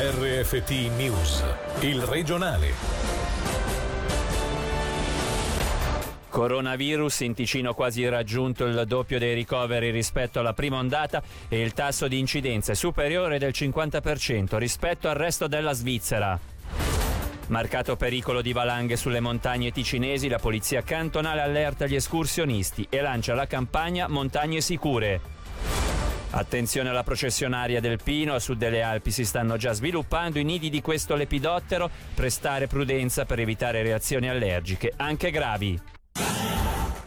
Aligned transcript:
RFT 0.00 0.70
News, 0.96 1.42
il 1.80 2.00
regionale. 2.02 2.72
Coronavirus 6.28 7.20
in 7.22 7.34
Ticino 7.34 7.74
quasi 7.74 8.08
raggiunto 8.08 8.64
il 8.64 8.84
doppio 8.86 9.18
dei 9.18 9.34
ricoveri 9.34 9.90
rispetto 9.90 10.38
alla 10.38 10.52
prima 10.52 10.76
ondata 10.76 11.20
e 11.48 11.60
il 11.60 11.72
tasso 11.72 12.06
di 12.06 12.16
incidenza 12.16 12.70
è 12.70 12.74
superiore 12.76 13.40
del 13.40 13.50
50% 13.52 14.56
rispetto 14.56 15.08
al 15.08 15.16
resto 15.16 15.48
della 15.48 15.72
Svizzera. 15.72 16.38
Marcato 17.48 17.96
pericolo 17.96 18.40
di 18.40 18.52
valanghe 18.52 18.96
sulle 18.96 19.18
montagne 19.18 19.72
ticinesi, 19.72 20.28
la 20.28 20.38
polizia 20.38 20.82
cantonale 20.82 21.40
allerta 21.40 21.86
gli 21.86 21.96
escursionisti 21.96 22.86
e 22.88 23.00
lancia 23.00 23.34
la 23.34 23.48
campagna 23.48 24.06
Montagne 24.06 24.60
Sicure. 24.60 25.37
Attenzione 26.30 26.90
alla 26.90 27.02
processionaria 27.02 27.80
del 27.80 27.98
Pino, 28.02 28.34
a 28.34 28.38
sud 28.38 28.58
delle 28.58 28.82
Alpi 28.82 29.10
si 29.10 29.24
stanno 29.24 29.56
già 29.56 29.72
sviluppando 29.72 30.38
i 30.38 30.44
nidi 30.44 30.68
di 30.68 30.82
questo 30.82 31.14
lepidottero, 31.14 31.90
prestare 32.14 32.66
prudenza 32.66 33.24
per 33.24 33.40
evitare 33.40 33.82
reazioni 33.82 34.28
allergiche, 34.28 34.92
anche 34.96 35.30
gravi. 35.30 35.80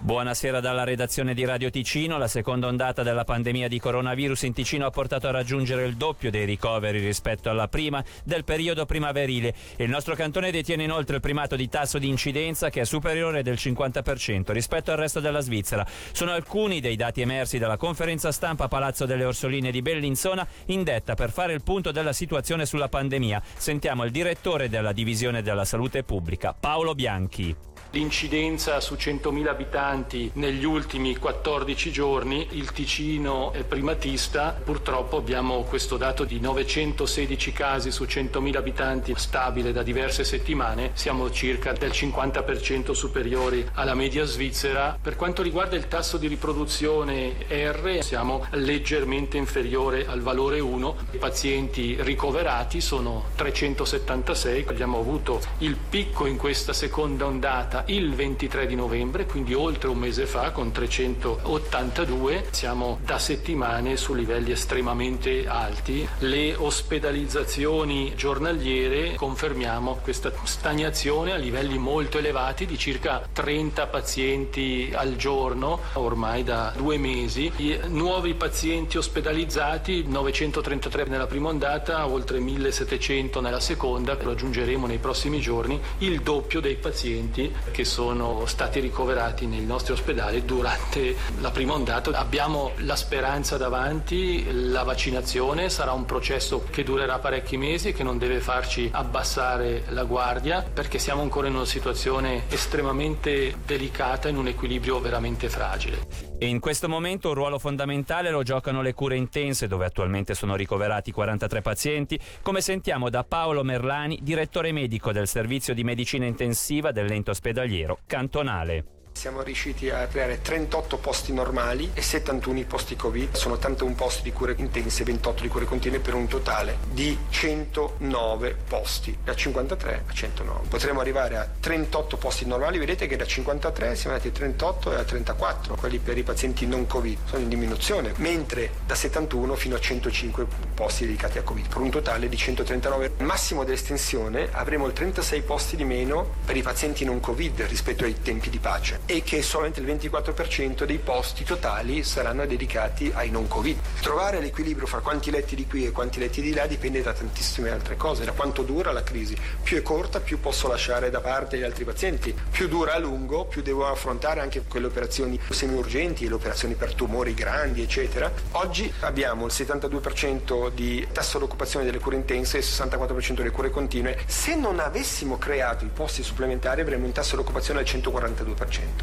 Buonasera 0.04 0.60
dalla 0.62 0.84
redazione 0.84 1.36
di 1.36 1.46
Radio 1.46 1.70
Ticino. 1.70 2.18
La 2.18 2.28
seconda 2.28 2.66
ondata 2.66 3.04
della 3.04 3.24
pandemia 3.24 3.68
di 3.68 3.80
coronavirus 3.80 4.42
in 4.42 4.54
Ticino 4.54 4.88
ha 4.88 4.90
portato 4.90 5.28
a 5.28 5.32
raggiungere 5.32 5.86
il 5.86 5.96
doppio 5.96 6.32
dei 6.32 6.44
ricoveri 6.44 6.98
rispetto 6.98 7.52
alla 7.52 7.68
prima 7.68 8.04
del 8.24 8.44
periodo 8.44 8.88
primaverile. 8.88 9.54
Il 9.76 9.92
nostro 9.92 10.16
cantone 10.16 10.50
detiene 10.50 10.86
inoltre 10.86 11.18
il 11.18 11.22
primato 11.22 11.56
di 11.56 11.70
tasso 11.70 12.00
di 12.00 12.08
incidenza 12.08 12.72
che 12.72 12.82
è 12.82 12.84
superiore 12.84 13.44
del 13.44 13.54
50% 13.54 14.52
rispetto 14.52 14.90
al 14.90 14.98
resto 14.98 15.20
della 15.20 15.40
Svizzera. 15.40 15.86
Sono 16.14 16.32
alcuni 16.32 16.80
dei 16.80 16.96
dati 16.96 17.22
emersi 17.22 17.60
dalla 17.60 17.78
conferenza 17.78 18.32
stampa 18.32 18.68
Palazzo 18.68 19.06
delle 19.06 19.24
Orsoline 19.26 19.70
di 19.70 19.84
Bellinzona 19.84 20.48
indetta 20.66 21.14
per 21.14 21.30
fare 21.30 21.54
il 21.54 21.62
punto 21.62 21.92
della 21.92 22.12
situazione 22.12 22.66
sulla 22.66 22.90
pandemia. 22.90 23.40
Sentiamo 23.56 24.04
il 24.04 24.10
direttore 24.10 24.68
della 24.68 24.94
Divisione 24.94 25.44
della 25.44 25.64
Salute 25.64 26.04
Pubblica, 26.04 26.56
Paolo 26.60 26.96
Bianchi. 26.96 27.56
L'incidenza 27.92 28.80
su 28.80 28.94
100.000 28.94 29.48
abitanti 29.48 29.91
negli 29.92 30.64
ultimi 30.64 31.18
14 31.18 31.92
giorni, 31.92 32.48
il 32.52 32.72
Ticino 32.72 33.52
è 33.52 33.66
primatista, 33.66 34.58
purtroppo 34.64 35.18
abbiamo 35.18 35.64
questo 35.64 35.98
dato 35.98 36.24
di 36.24 36.40
916 36.40 37.52
casi 37.52 37.92
su 37.92 38.06
100.000 38.06 38.56
abitanti 38.56 39.14
stabile 39.18 39.74
da 39.74 39.84
diverse 39.84 40.24
settimane, 40.24 40.92
siamo 40.94 41.30
circa 41.30 41.74
del 41.74 41.90
50% 41.90 42.92
superiori 42.92 43.68
alla 43.74 43.94
media 43.94 44.24
svizzera. 44.24 44.98
Per 45.02 45.18
quanto 45.18 45.42
riguarda 45.42 45.76
il 45.76 45.90
tasso 45.90 46.16
di 46.16 46.28
riproduzione 46.28 47.34
R 47.50 48.00
siamo 48.02 48.46
leggermente 48.52 49.36
inferiore 49.36 50.08
al 50.08 50.22
valore 50.22 50.62
1, 50.62 50.96
i 51.12 51.18
pazienti 51.18 51.98
ricoverati 52.00 52.80
sono 52.80 53.26
376, 53.36 54.68
abbiamo 54.70 55.00
avuto 55.00 55.42
il 55.58 55.76
picco 55.76 56.26
in 56.28 56.38
questa 56.38 56.72
seconda 56.72 57.26
ondata 57.26 57.84
il 57.88 58.16
23 58.16 58.68
di 58.68 58.76
novembre, 58.76 59.26
quindi 59.26 59.54
oltre 59.54 59.80
un 59.88 59.98
mese 59.98 60.26
fa, 60.26 60.52
con 60.52 60.72
382. 60.72 62.48
Siamo 62.52 63.00
da 63.04 63.20
settimane 63.20 63.98
su 63.98 64.14
livelli 64.14 64.52
estremamente 64.52 65.48
alti. 65.48 66.08
Le 66.20 66.56
ospedalizzazioni 66.56 68.14
giornaliere 68.16 69.16
confermiamo 69.16 70.00
questa 70.02 70.32
stagnazione 70.44 71.34
a 71.34 71.38
livelli 71.38 71.78
molto 71.78 72.18
elevati 72.18 72.66
di 72.66 72.78
circa 72.78 73.28
30 73.32 73.88
pazienti 73.88 74.92
al 74.94 75.16
giorno, 75.16 75.80
ormai 75.94 76.44
da 76.44 76.74
due 76.76 76.98
mesi. 76.98 77.52
I 77.58 77.80
nuovi 77.88 78.34
pazienti 78.34 78.98
ospedalizzati, 78.98 80.06
933 80.08 81.06
nella 81.06 81.28
prima 81.28 81.50
ondata, 81.50 82.08
oltre 82.08 82.40
1700 82.40 83.42
nella 83.42 83.60
seconda, 83.60 84.18
raggiungeremo 84.20 84.88
nei 84.88 84.98
prossimi 84.98 85.40
giorni 85.40 85.80
il 86.00 86.22
doppio 86.22 86.60
dei 86.60 86.76
pazienti 86.76 87.54
che 87.72 87.84
sono 87.84 88.46
stati 88.46 88.80
ricoverati 88.80 89.46
nei 89.46 89.66
nostri 89.72 89.94
ospedali 89.94 90.44
durante 90.46 91.16
la 91.40 91.50
prima 91.50 91.74
ondata. 91.74 92.12
Abbiamo 92.12 92.72
la 92.78 92.96
speranza 92.96 93.58
davanti, 93.58 94.70
la 94.70 94.84
vaccinazione 94.84 95.70
sarà 95.70 95.94
un 95.94 96.06
processo 96.06 96.66
che 96.70 96.84
durerà 96.84 97.20
parecchi 97.20 97.58
mesi 97.58 97.90
e 97.90 97.94
che 97.94 98.04
non 98.04 98.18
deve 98.18 98.40
farci 98.40 98.90
abbassare 98.92 99.84
la 99.90 100.04
guardia 100.04 100.62
perché 100.62 101.00
siamo 101.00 101.22
ancora 101.22 101.48
in 101.48 101.56
una 101.56 101.66
situazione 101.66 102.44
estremamente 102.50 103.56
delicata, 103.66 104.28
in 104.28 104.38
un 104.38 104.48
equilibrio 104.48 105.00
veramente 105.00 105.50
fragile. 105.50 106.30
E 106.38 106.48
in 106.48 106.60
questo 106.60 106.90
momento 106.90 107.30
un 107.30 107.36
ruolo 107.36 107.60
fondamentale 107.60 108.32
lo 108.32 108.42
giocano 108.42 108.82
le 108.82 108.94
cure 108.94 109.16
intense, 109.16 109.68
dove 109.68 109.86
attualmente 109.86 110.34
sono 110.34 110.56
ricoverati 110.56 111.12
43 111.12 111.62
pazienti, 111.62 112.20
come 112.42 112.62
sentiamo 112.62 113.10
da 113.10 113.24
Paolo 113.24 113.64
Merlani, 113.64 114.20
direttore 114.24 114.72
medico 114.72 115.12
del 115.12 115.28
servizio 115.28 115.76
di 115.76 115.84
medicina 115.84 116.26
intensiva 116.26 116.92
dell'ente 116.92 117.30
ospedaliero 117.30 118.00
cantonale. 118.08 119.01
Siamo 119.22 119.44
riusciti 119.44 119.88
a 119.92 120.08
creare 120.08 120.42
38 120.42 120.98
posti 120.98 121.32
normali 121.32 121.92
e 121.94 122.02
71 122.02 122.64
posti 122.64 122.96
Covid. 122.96 123.36
Sono 123.36 123.54
81 123.54 123.94
posti 123.94 124.24
di 124.24 124.34
cure 124.34 124.56
intense 124.58 125.04
e 125.04 125.06
28 125.06 125.44
di 125.44 125.48
cure 125.48 125.66
continue 125.66 126.00
per 126.00 126.16
un 126.16 126.26
totale 126.28 126.80
di 126.90 127.16
109 127.30 128.56
posti, 128.68 129.16
da 129.24 129.36
53 129.36 130.06
a 130.08 130.12
109. 130.12 130.68
Potremmo 130.68 131.02
arrivare 131.02 131.38
a 131.38 131.48
38 131.60 132.18
posti 132.18 132.48
normali, 132.48 132.80
vedete 132.80 133.06
che 133.06 133.16
da 133.16 133.24
53 133.24 133.96
siamo 133.96 134.16
andati 134.16 134.30
a 134.30 134.36
38 134.40 134.92
e 134.92 134.96
a 134.96 135.04
34, 135.04 135.76
quelli 135.76 136.00
per 136.00 136.18
i 136.18 136.24
pazienti 136.24 136.66
non 136.66 136.88
Covid, 136.88 137.20
sono 137.26 137.44
in 137.44 137.50
diminuzione, 137.50 138.14
mentre 138.16 138.72
da 138.88 138.96
71 138.96 139.54
fino 139.54 139.76
a 139.76 139.80
105 139.80 140.48
posti 140.74 141.06
dedicati 141.06 141.38
a 141.38 141.44
Covid, 141.44 141.68
per 141.68 141.78
un 141.78 141.92
totale 141.92 142.28
di 142.28 142.38
139. 142.38 143.12
Al 143.20 143.26
massimo 143.28 143.66
dell'estensione 143.66 144.50
avremo 144.52 144.88
il 144.88 144.94
36 144.94 145.44
posti 145.44 145.76
di 145.76 145.84
meno 145.84 146.38
per 146.44 146.58
i 146.58 146.64
pazienti 146.64 147.06
non 147.06 147.20
Covid 147.20 147.62
rispetto 147.68 148.04
ai 148.04 148.20
tempi 148.20 148.50
di 148.50 148.58
pace 148.58 149.10
e 149.12 149.24
che 149.24 149.42
solamente 149.42 149.82
il 149.82 149.86
24% 149.88 150.86
dei 150.86 150.98
posti 150.98 151.44
totali 151.44 152.02
saranno 152.02 152.46
dedicati 152.46 153.12
ai 153.14 153.30
non 153.30 153.46
Covid. 153.46 153.78
Trovare 154.00 154.40
l'equilibrio 154.40 154.88
fra 154.88 155.00
quanti 155.00 155.32
letti 155.32 155.54
di 155.54 155.68
qui 155.68 155.86
e 155.86 155.92
quanti 155.92 156.18
letti 156.18 156.42
di 156.42 156.54
là 156.54 156.66
dipende 156.66 157.02
da 157.02 157.12
tantissime 157.12 157.72
altre 157.72 157.98
cose, 157.98 158.24
da 158.24 158.32
quanto 158.32 158.62
dura 158.62 158.94
la 158.94 159.04
crisi. 159.04 159.36
Più 159.62 159.76
è 159.76 159.82
corta, 159.82 160.22
più 160.22 160.40
posso 160.40 160.70
lasciare 160.70 161.10
da 161.10 161.20
parte 161.20 161.58
gli 161.58 161.64
altri 161.64 161.84
pazienti. 161.84 162.34
Più 162.52 162.70
dura 162.70 162.94
a 162.94 163.00
lungo, 163.00 163.44
più 163.44 163.62
devo 163.62 163.86
affrontare 163.86 164.40
anche 164.40 164.64
quelle 164.66 164.86
operazioni 164.86 165.38
semi-urgenti, 165.50 166.30
le 166.30 166.36
operazioni 166.36 166.76
per 166.76 166.94
tumori 166.94 167.34
grandi, 167.34 167.82
eccetera. 167.82 168.32
Oggi 168.52 168.90
abbiamo 169.02 169.46
il 169.46 169.52
72% 169.54 170.70
di 170.74 171.06
tasso 171.12 171.38
di 171.38 171.44
occupazione 171.44 171.84
delle 171.84 172.00
cure 172.00 172.16
intense 172.16 172.56
e 172.56 172.60
il 172.62 172.66
64% 172.66 173.34
delle 173.34 173.52
cure 173.52 173.70
continue. 173.72 174.18
Se 174.26 174.56
non 174.56 174.80
avessimo 174.80 175.38
creato 175.38 175.84
i 175.84 175.90
posti 175.94 176.24
supplementari 176.24 176.80
avremmo 176.80 177.08
un 177.08 177.12
tasso 177.12 177.36
di 177.36 177.42
occupazione 177.42 177.84
del 177.84 177.92
142%. 177.92 179.01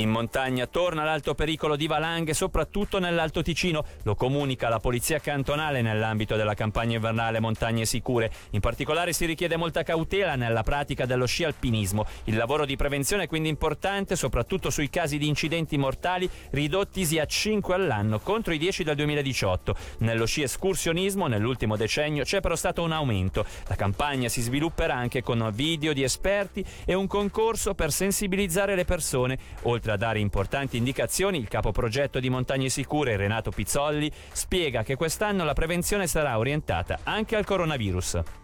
In 0.00 0.08
montagna 0.08 0.66
torna 0.66 1.04
l'alto 1.04 1.34
pericolo 1.34 1.76
di 1.76 1.86
valanghe, 1.86 2.32
soprattutto 2.32 2.98
nell'Alto 2.98 3.42
Ticino. 3.42 3.84
Lo 4.04 4.14
comunica 4.14 4.70
la 4.70 4.78
Polizia 4.78 5.18
Cantonale 5.18 5.82
nell'ambito 5.82 6.36
della 6.36 6.54
campagna 6.54 6.94
invernale 6.94 7.38
Montagne 7.38 7.84
Sicure. 7.84 8.32
In 8.52 8.60
particolare 8.60 9.12
si 9.12 9.26
richiede 9.26 9.58
molta 9.58 9.82
cautela 9.82 10.36
nella 10.36 10.62
pratica 10.62 11.04
dello 11.04 11.26
sci 11.26 11.44
alpinismo. 11.44 12.06
Il 12.24 12.36
lavoro 12.36 12.64
di 12.64 12.76
prevenzione 12.76 13.24
è 13.24 13.26
quindi 13.26 13.50
importante, 13.50 14.16
soprattutto 14.16 14.70
sui 14.70 14.88
casi 14.88 15.18
di 15.18 15.28
incidenti 15.28 15.76
mortali 15.76 16.30
ridottisi 16.52 17.18
a 17.18 17.26
5 17.26 17.74
all'anno 17.74 18.20
contro 18.20 18.54
i 18.54 18.58
10 18.58 18.84
del 18.84 18.96
2018. 18.96 19.74
Nello 19.98 20.24
sci 20.24 20.40
escursionismo 20.40 21.26
nell'ultimo 21.26 21.76
decennio 21.76 22.24
c'è 22.24 22.40
però 22.40 22.56
stato 22.56 22.82
un 22.82 22.92
aumento. 22.92 23.44
La 23.66 23.76
campagna 23.76 24.30
si 24.30 24.40
svilupperà 24.40 24.94
anche 24.94 25.22
con 25.22 25.50
video 25.52 25.92
di 25.92 26.02
esperti 26.02 26.64
e 26.86 26.94
un 26.94 27.06
concorso 27.06 27.74
per 27.74 27.92
sensibilizzare 27.92 28.74
le 28.74 28.86
persone, 28.86 29.38
oltre 29.64 29.88
a 29.92 29.96
dare 29.96 30.18
importanti 30.18 30.76
indicazioni, 30.76 31.38
il 31.38 31.48
capo 31.48 31.72
progetto 31.72 32.20
di 32.20 32.30
Montagne 32.30 32.68
Sicure, 32.68 33.16
Renato 33.16 33.50
Pizzolli, 33.50 34.10
spiega 34.32 34.82
che 34.82 34.96
quest'anno 34.96 35.44
la 35.44 35.52
prevenzione 35.52 36.06
sarà 36.06 36.38
orientata 36.38 37.00
anche 37.04 37.36
al 37.36 37.44
coronavirus. 37.44 38.39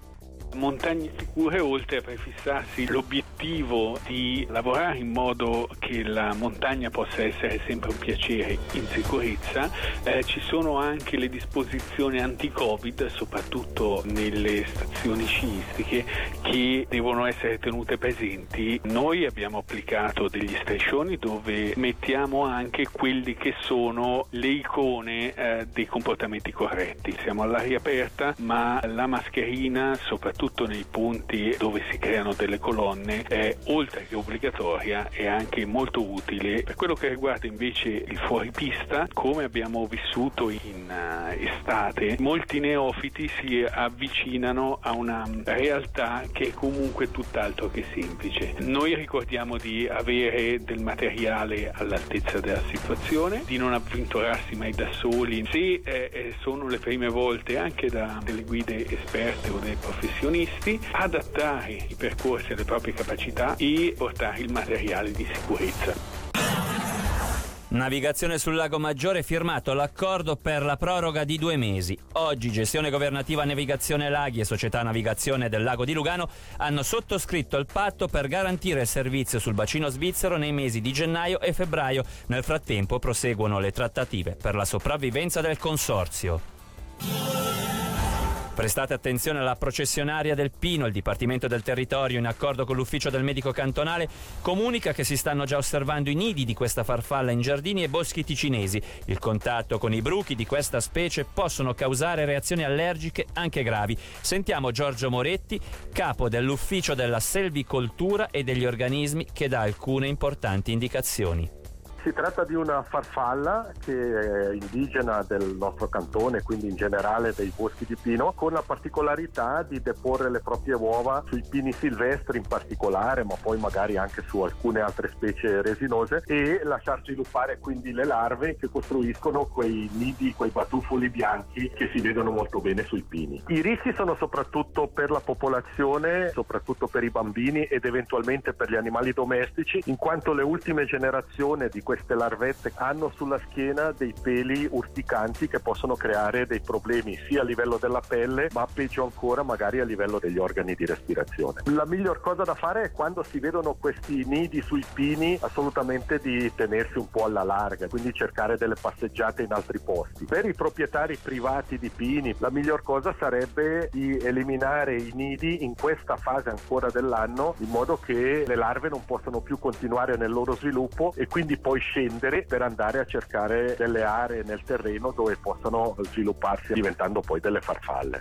Montagne 0.54 1.10
Sicure, 1.19 1.58
oltre 1.58 1.98
a 1.98 2.02
prefissarsi 2.02 2.87
l'obiettivo 2.87 3.98
di 4.06 4.46
lavorare 4.48 4.98
in 4.98 5.10
modo 5.10 5.69
che 5.78 6.02
la 6.02 6.32
montagna 6.34 6.88
possa 6.90 7.22
essere 7.22 7.60
sempre 7.66 7.90
un 7.90 7.98
piacere 7.98 8.58
in 8.72 8.87
sicurezza, 8.87 9.70
eh, 10.04 10.22
ci 10.25 10.40
sono 10.40 10.78
anche 10.78 11.16
le 11.16 11.28
disposizioni 11.28 12.20
anti-Covid, 12.20 13.06
soprattutto 13.06 14.02
nelle 14.06 14.64
stazioni 14.66 15.26
sciistiche, 15.26 16.04
che 16.43 16.87
devono 16.88 17.26
essere 17.26 17.58
tenute 17.58 17.99
presenti. 17.99 18.81
Noi 18.84 19.26
abbiamo 19.26 19.58
applicato 19.58 20.28
degli 20.28 20.54
striscioni 20.60 21.16
dove 21.16 21.75
mettiamo 21.76 22.44
anche 22.44 22.87
quelli 22.90 23.34
che 23.34 23.54
sono 23.60 24.26
le 24.31 24.49
icone 24.49 25.34
eh, 25.34 25.66
dei 25.72 25.87
comportamenti 25.87 26.52
corretti. 26.52 27.14
Siamo 27.22 27.42
all'aria 27.42 27.78
aperta, 27.78 28.34
ma 28.38 28.81
la 28.87 29.06
mascherina, 29.06 29.94
soprattutto 29.96 30.36
soprattutto 30.37 30.67
nei 30.67 30.85
punti 30.88 31.56
dove 31.59 31.83
si 31.91 31.99
creano 31.99 32.35
delle 32.35 32.59
colonne, 32.59 33.23
è 33.23 33.56
oltre 33.69 34.06
che 34.06 34.15
obbligatoria 34.15 35.09
è 35.11 35.27
anche 35.27 35.65
molto 35.65 36.05
utile. 36.05 36.62
Per 36.62 36.75
quello 36.75 36.93
che 36.93 37.09
riguarda 37.09 37.47
invece 37.47 37.88
il 37.88 38.19
fuoripista, 38.19 39.09
come 39.15 39.44
abbiamo 39.44 39.87
vissuto 39.87 40.50
in 40.50 40.88
uh, 40.88 41.43
estate, 41.43 42.17
molti 42.21 42.61
neofiti 42.61 43.31
si 43.41 43.65
avvicinano 43.69 44.79
a 44.83 44.93
una 44.93 45.27
realtà 45.44 46.23
che 46.31 46.49
è 46.49 46.53
comunque 46.53 47.11
tutt'altro 47.11 47.71
che 47.71 47.85
semplice. 47.94 48.55
Noi 48.59 48.94
ricordiamo 48.94 49.56
di 49.56 49.88
avere 49.88 50.62
del 50.62 50.83
materiale 50.83 51.73
all'altezza 51.73 52.41
della 52.41 52.62
situazione, 52.71 53.43
di 53.47 53.56
non 53.56 53.73
avventurarsi 53.73 54.55
mai 54.55 54.73
da 54.73 54.93
soli. 54.93 55.47
Se 55.50 55.59
eh, 55.59 55.83
eh 55.83 56.35
sono 56.41 56.69
le 56.69 56.79
prime 56.79 57.09
volte 57.09 57.56
anche 57.56 57.88
da 57.88 58.21
delle 58.23 58.43
guide 58.43 58.87
esperte 58.87 59.49
o 59.49 59.59
dei 59.59 59.77
professionisti, 59.81 60.25
adattare 60.93 61.87
i 61.88 61.94
percorsi 61.94 62.52
alle 62.52 62.64
proprie 62.64 62.93
capacità 62.93 63.55
e 63.56 63.94
portare 63.96 64.40
il 64.40 64.50
materiale 64.50 65.12
di 65.12 65.26
sicurezza. 65.32 65.94
Navigazione 67.69 68.38
sul 68.38 68.55
Lago 68.55 68.78
Maggiore 68.78 69.23
firmato 69.23 69.73
l'accordo 69.73 70.37
per 70.37 70.62
la 70.62 70.76
proroga 70.76 71.25
di 71.25 71.37
due 71.37 71.56
mesi. 71.56 71.96
Oggi 72.12 72.50
Gestione 72.50 72.90
Governativa 72.90 73.44
Navigazione 73.44 74.08
Laghi 74.08 74.40
e 74.40 74.44
Società 74.44 74.82
Navigazione 74.82 75.49
del 75.49 75.62
Lago 75.62 75.84
di 75.84 75.93
Lugano 75.93 76.28
hanno 76.56 76.82
sottoscritto 76.82 77.56
il 77.56 77.67
patto 77.70 78.08
per 78.08 78.28
garantire 78.28 78.81
il 78.81 78.87
servizio 78.87 79.38
sul 79.38 79.55
bacino 79.55 79.88
svizzero 79.88 80.37
nei 80.37 80.52
mesi 80.52 80.81
di 80.81 80.93
gennaio 80.93 81.40
e 81.40 81.52
febbraio. 81.52 82.05
Nel 82.26 82.43
frattempo 82.43 82.99
proseguono 82.99 83.58
le 83.58 83.73
trattative 83.73 84.37
per 84.40 84.55
la 84.55 84.64
sopravvivenza 84.64 85.40
del 85.40 85.58
consorzio. 85.58 86.40
Prestate 88.56 88.94
attenzione 88.94 89.41
alla 89.41 89.55
processionaria 89.55 90.35
del 90.35 90.50
Pino, 90.50 90.87
il 90.87 90.93
Dipartimento 90.93 91.47
del 91.47 91.62
Territorio, 91.62 92.19
in 92.19 92.25
accordo 92.25 92.64
con 92.64 92.75
l'ufficio 92.75 93.11
del 93.11 93.23
medico 93.23 93.53
cantonale, 93.53 94.08
comunica 94.41 94.94
che 94.94 95.05
si 95.05 95.19
stanno 95.19 95.44
già 95.44 95.58
osservando 95.58 96.08
i 96.08 96.14
nidi 96.14 96.47
di 96.47 96.55
questa 96.55 96.82
farfalla 96.82 97.32
in 97.32 97.43
giardini 97.43 97.82
e 97.82 97.91
boschi 97.91 98.25
ticinesi. 98.25 98.81
Il 99.05 99.19
contatto 99.19 99.76
con 99.76 99.93
i 99.93 100.00
bruchi 100.00 100.35
di 100.35 100.47
questa 100.47 100.81
specie 100.81 101.26
possono 101.26 101.75
causare 101.75 102.25
reazioni 102.25 102.64
allergiche 102.64 103.26
anche 103.35 103.62
gravi. 103.62 103.94
Sentiamo 104.23 104.70
Giorgio 104.70 105.11
Moretti, 105.11 105.61
capo 105.93 106.31
dell'ufficio 106.31 106.94
della 106.94 107.20
selvicoltura 107.20 108.31
e 108.31 108.43
degli 108.43 108.64
organismi, 108.64 109.26
che 109.35 109.49
dà 109.49 109.61
alcune 109.61 110.09
importanti 110.09 110.73
indicazioni. 110.73 111.56
Si 112.06 112.12
tratta 112.12 112.44
di 112.44 112.55
una 112.55 112.85
farfalla 112.85 113.73
che 113.85 113.93
è 113.93 114.53
indigena 114.53 115.25
del 115.26 115.56
nostro 115.58 115.88
cantone, 115.88 116.41
quindi 116.41 116.69
in 116.69 116.76
generale 116.76 117.32
dei 117.35 117.53
boschi 117.53 117.85
di 117.85 117.97
pino, 118.00 118.32
con 118.32 118.53
la 118.53 118.62
particolarità 118.62 119.64
di 119.64 119.82
deporre 119.82 120.31
le 120.31 120.38
proprie 120.38 120.75
uova 120.75 121.25
sui 121.26 121.43
pini 121.50 121.73
silvestri 121.73 122.38
in 122.38 122.47
particolare, 122.47 123.25
ma 123.25 123.35
poi 123.35 123.58
magari 123.58 123.97
anche 123.97 124.23
su 124.25 124.41
alcune 124.41 124.82
altre 124.82 125.08
specie 125.08 125.62
resinose 125.62 126.23
e 126.26 126.61
lasciar 126.62 127.03
sviluppare 127.03 127.58
quindi 127.58 127.91
le 127.91 128.05
larve 128.05 128.55
che 128.55 128.69
costruiscono 128.70 129.47
quei 129.47 129.91
nidi, 129.94 130.32
quei 130.32 130.50
batuffoli 130.50 131.11
bianchi 131.11 131.69
che 131.70 131.91
si 131.93 132.00
vedono 132.00 132.31
molto 132.31 132.61
bene 132.61 132.85
sui 132.85 133.02
pini. 133.02 133.43
I 133.49 133.62
rischi 133.62 133.93
sono 133.94 134.14
soprattutto 134.14 134.87
per 134.87 135.11
la 135.11 135.19
popolazione, 135.19 136.29
soprattutto 136.29 136.87
per 136.87 137.02
i 137.02 137.11
bambini 137.11 137.64
ed 137.64 137.85
eventualmente 137.85 138.52
per 138.52 138.70
gli 138.70 138.76
animali 138.76 139.12
domestici, 139.12 139.82
in 139.87 139.97
quanto 139.97 140.32
le 140.32 140.44
ultime 140.44 140.85
generazioni 140.85 141.69
di 141.69 141.82
questi 141.82 141.94
queste 141.96 142.14
larvette 142.14 142.72
hanno 142.75 143.10
sulla 143.16 143.40
schiena 143.48 143.90
dei 143.90 144.12
peli 144.20 144.69
urticanti 144.70 145.48
che 145.48 145.60
possono 145.60 145.94
creare 145.94 146.46
dei 146.46 146.60
problemi 146.60 147.19
sia 147.26 147.40
a 147.40 147.44
livello 147.44 147.78
della 147.78 148.02
pelle 148.06 148.48
ma 148.52 148.66
peggio 148.70 149.04
ancora 149.04 149.43
magari 149.43 149.81
a 149.81 149.84
livello 149.84 150.19
degli 150.19 150.37
organi 150.37 150.75
di 150.75 150.84
respirazione. 150.84 151.62
La 151.64 151.87
miglior 151.87 152.20
cosa 152.20 152.43
da 152.43 152.54
fare 152.54 152.82
è 152.82 152.93
quando 152.93 153.22
si 153.22 153.38
vedono 153.38 153.75
questi 153.75 154.25
nidi 154.26 154.60
sui 154.60 154.84
pini 154.93 155.38
assolutamente 155.40 156.19
di 156.19 156.52
tenersi 156.54 156.98
un 156.98 157.08
po' 157.08 157.25
alla 157.25 157.43
larga, 157.43 157.88
quindi 157.88 158.12
cercare 158.12 158.58
delle 158.58 158.76
passeggiate 158.78 159.42
in 159.42 159.52
altri 159.52 159.78
posti. 159.78 160.26
Per 160.26 160.44
i 160.44 160.52
proprietari 160.52 161.16
privati 161.16 161.78
di 161.78 161.88
pini 161.88 162.34
la 162.38 162.50
miglior 162.50 162.82
cosa 162.82 163.14
sarebbe 163.19 163.88
di 163.90 164.19
eliminare 164.19 164.96
i 164.96 165.12
nidi 165.14 165.64
in 165.64 165.75
questa 165.75 166.16
fase 166.16 166.50
ancora 166.50 166.90
dell'anno 166.90 167.54
in 167.60 167.70
modo 167.70 167.99
che 167.99 168.44
le 168.46 168.54
larve 168.54 168.90
non 168.90 169.02
possano 169.06 169.40
più 169.40 169.58
continuare 169.58 170.19
nel 170.19 170.31
loro 170.31 170.54
sviluppo 170.56 171.14
e 171.16 171.26
quindi 171.26 171.56
poi 171.56 171.81
scendere 171.91 172.44
per 172.44 172.62
andare 172.62 172.99
a 172.99 173.05
cercare 173.05 173.75
delle 173.77 174.03
aree 174.03 174.43
nel 174.44 174.62
terreno 174.62 175.12
dove 175.12 175.37
possano 175.41 175.97
svilupparsi 176.03 176.73
diventando 176.73 177.21
poi 177.21 177.41
delle 177.41 177.61
farfalle. 177.61 178.21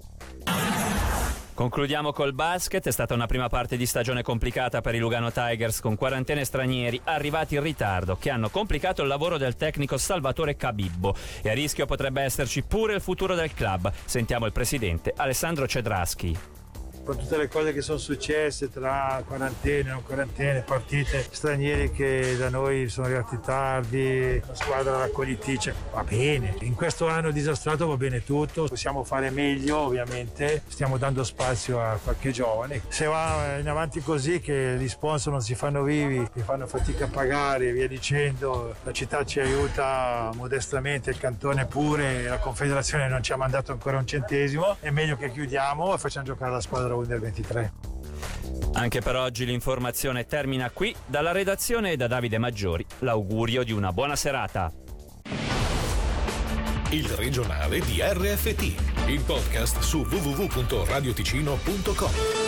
Concludiamo 1.56 2.12
col 2.12 2.34
basket, 2.34 2.86
è 2.86 2.92
stata 2.92 3.14
una 3.14 3.28
prima 3.28 3.48
parte 3.48 3.78
di 3.78 3.86
stagione 3.86 4.24
complicata 4.24 4.82
per 4.82 4.94
i 4.94 5.00
Lugano 5.00 5.32
Tigers 5.32 5.80
con 5.80 5.96
quarantene 5.96 6.44
stranieri 6.44 7.00
arrivati 7.06 7.56
in 7.56 7.62
ritardo 7.62 8.18
che 8.18 8.30
hanno 8.30 8.50
complicato 8.50 9.02
il 9.02 9.08
lavoro 9.08 9.38
del 9.38 9.56
tecnico 9.56 9.96
Salvatore 9.96 10.58
Cabibbo 10.58 11.16
e 11.42 11.50
a 11.50 11.54
rischio 11.54 11.86
potrebbe 11.86 12.24
esserci 12.24 12.62
pure 12.62 12.96
il 12.96 13.02
futuro 13.02 13.36
del 13.36 13.54
club. 13.54 13.90
Sentiamo 14.04 14.46
il 14.46 14.52
presidente 14.52 15.14
Alessandro 15.16 15.66
Cedraschi 15.66 16.55
con 17.06 17.18
tutte 17.18 17.38
le 17.38 17.48
cose 17.48 17.72
che 17.72 17.82
sono 17.82 18.00
successe 18.00 18.70
tra 18.72 19.24
quarantene, 19.26 19.92
non 19.92 20.04
quarantene, 20.04 20.62
partite, 20.62 21.26
stranieri 21.30 21.92
che 21.92 22.36
da 22.36 22.50
noi 22.50 22.90
sono 22.90 23.06
arrivati 23.06 23.40
tardi, 23.40 24.42
una 24.44 24.56
squadra 24.56 24.98
raccogliticcia, 24.98 25.74
va 25.94 26.04
bene. 26.04 26.56
In 26.62 26.74
questo 26.74 27.08
anno 27.08 27.30
disastrato 27.30 27.86
va 27.86 27.96
bene 27.96 28.24
tutto, 28.24 28.66
possiamo 28.66 29.04
fare 29.04 29.30
meglio 29.30 29.78
ovviamente, 29.78 30.64
stiamo 30.68 30.98
dando 30.98 31.24
spazio 31.24 31.80
a 31.80 32.00
qualche 32.04 32.32
giovane. 32.32 32.82
Se 32.88 33.06
va 33.06 33.58
in 33.60 33.70
avanti 33.70 34.02
così 34.02 34.40
che 34.40 34.76
gli 34.80 34.88
sponsor 34.88 35.32
non 35.34 35.42
si 35.42 35.54
fanno 35.54 35.84
vivi, 35.84 36.28
che 36.34 36.42
fanno 36.42 36.66
fatica 36.66 37.06
a 37.06 37.10
pagare 37.10 37.68
e 37.68 37.72
via 37.72 37.88
dicendo, 37.88 38.76
la 38.84 38.92
città 38.92 39.24
ci 39.24 39.40
aiuta 39.40 40.32
modestamente, 40.34 41.12
il 41.12 41.20
cantone 41.20 41.68
pure, 41.68 42.24
la 42.24 42.40
confederazione 42.40 43.08
non 43.08 43.22
ci 43.22 43.32
ha 43.32 43.38
mandato 43.38 43.72
ancora 43.72 43.98
un 43.98 44.08
centesimo, 44.08 44.78
è 44.80 44.90
meglio 44.90 45.18
che 45.18 45.32
chiudiamo 45.32 45.94
e 45.94 45.98
facciamo 46.00 46.26
giocare 46.26 46.52
la 46.52 46.62
squadra 46.62 46.94
Under 46.98 47.20
23. 47.20 47.74
Anche 48.74 49.02
per 49.02 49.16
oggi 49.16 49.46
l'informazione 49.46 50.26
termina 50.26 50.70
qui. 50.70 50.94
Dalla 51.06 51.32
redazione 51.32 51.92
e 51.92 51.98
da 51.98 52.08
Davide 52.08 52.38
Maggiori 52.38 52.86
l'augurio 53.00 53.64
di 53.64 53.72
una 53.72 53.94
buona 53.94 54.16
serata. 54.16 54.72
Il 56.90 57.08
regionale 57.10 57.80
di 57.80 58.00
RFT, 58.02 59.08
il 59.08 59.22
podcast 59.22 59.80
su 59.80 60.02
www.radioticino.com. 60.02 62.45